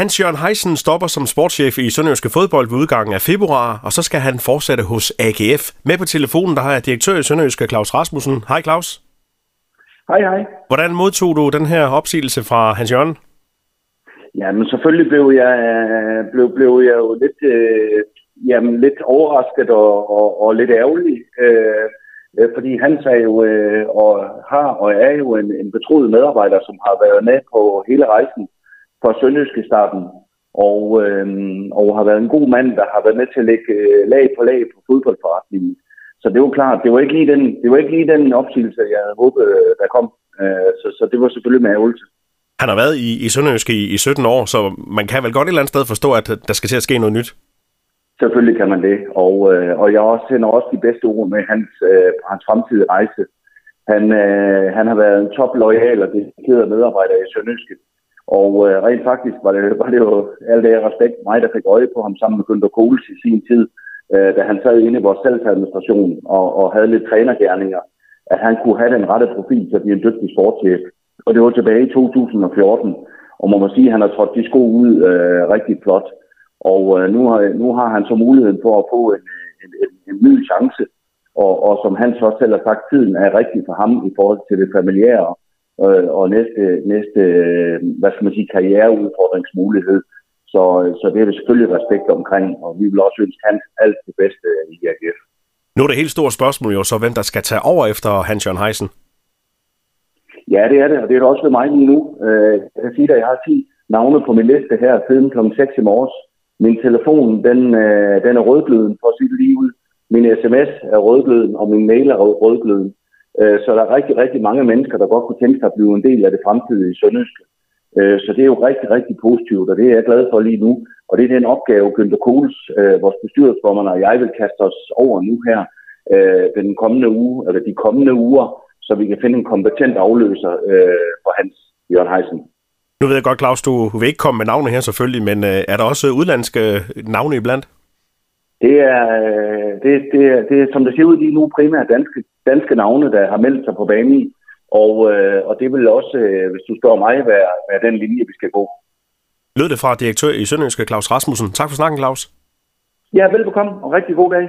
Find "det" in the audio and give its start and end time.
36.32-36.40, 36.84-36.92, 37.62-37.70, 41.12-41.18, 48.88-48.98, 59.52-59.62, 59.90-59.98, 60.64-60.86, 71.34-71.42, 84.60-84.68, 91.12-91.20, 91.28-91.34, 94.06-94.14, 95.88-96.02, 100.70-100.78, 100.88-100.98, 101.08-101.14, 101.20-101.32, 109.30-109.38, 116.30-116.44, 118.36-118.42, 119.76-119.86, 121.18-121.24, 138.60-138.74, 139.82-139.92, 140.12-140.22, 140.48-140.56, 140.84-140.94, 145.60-145.72, 149.68-149.78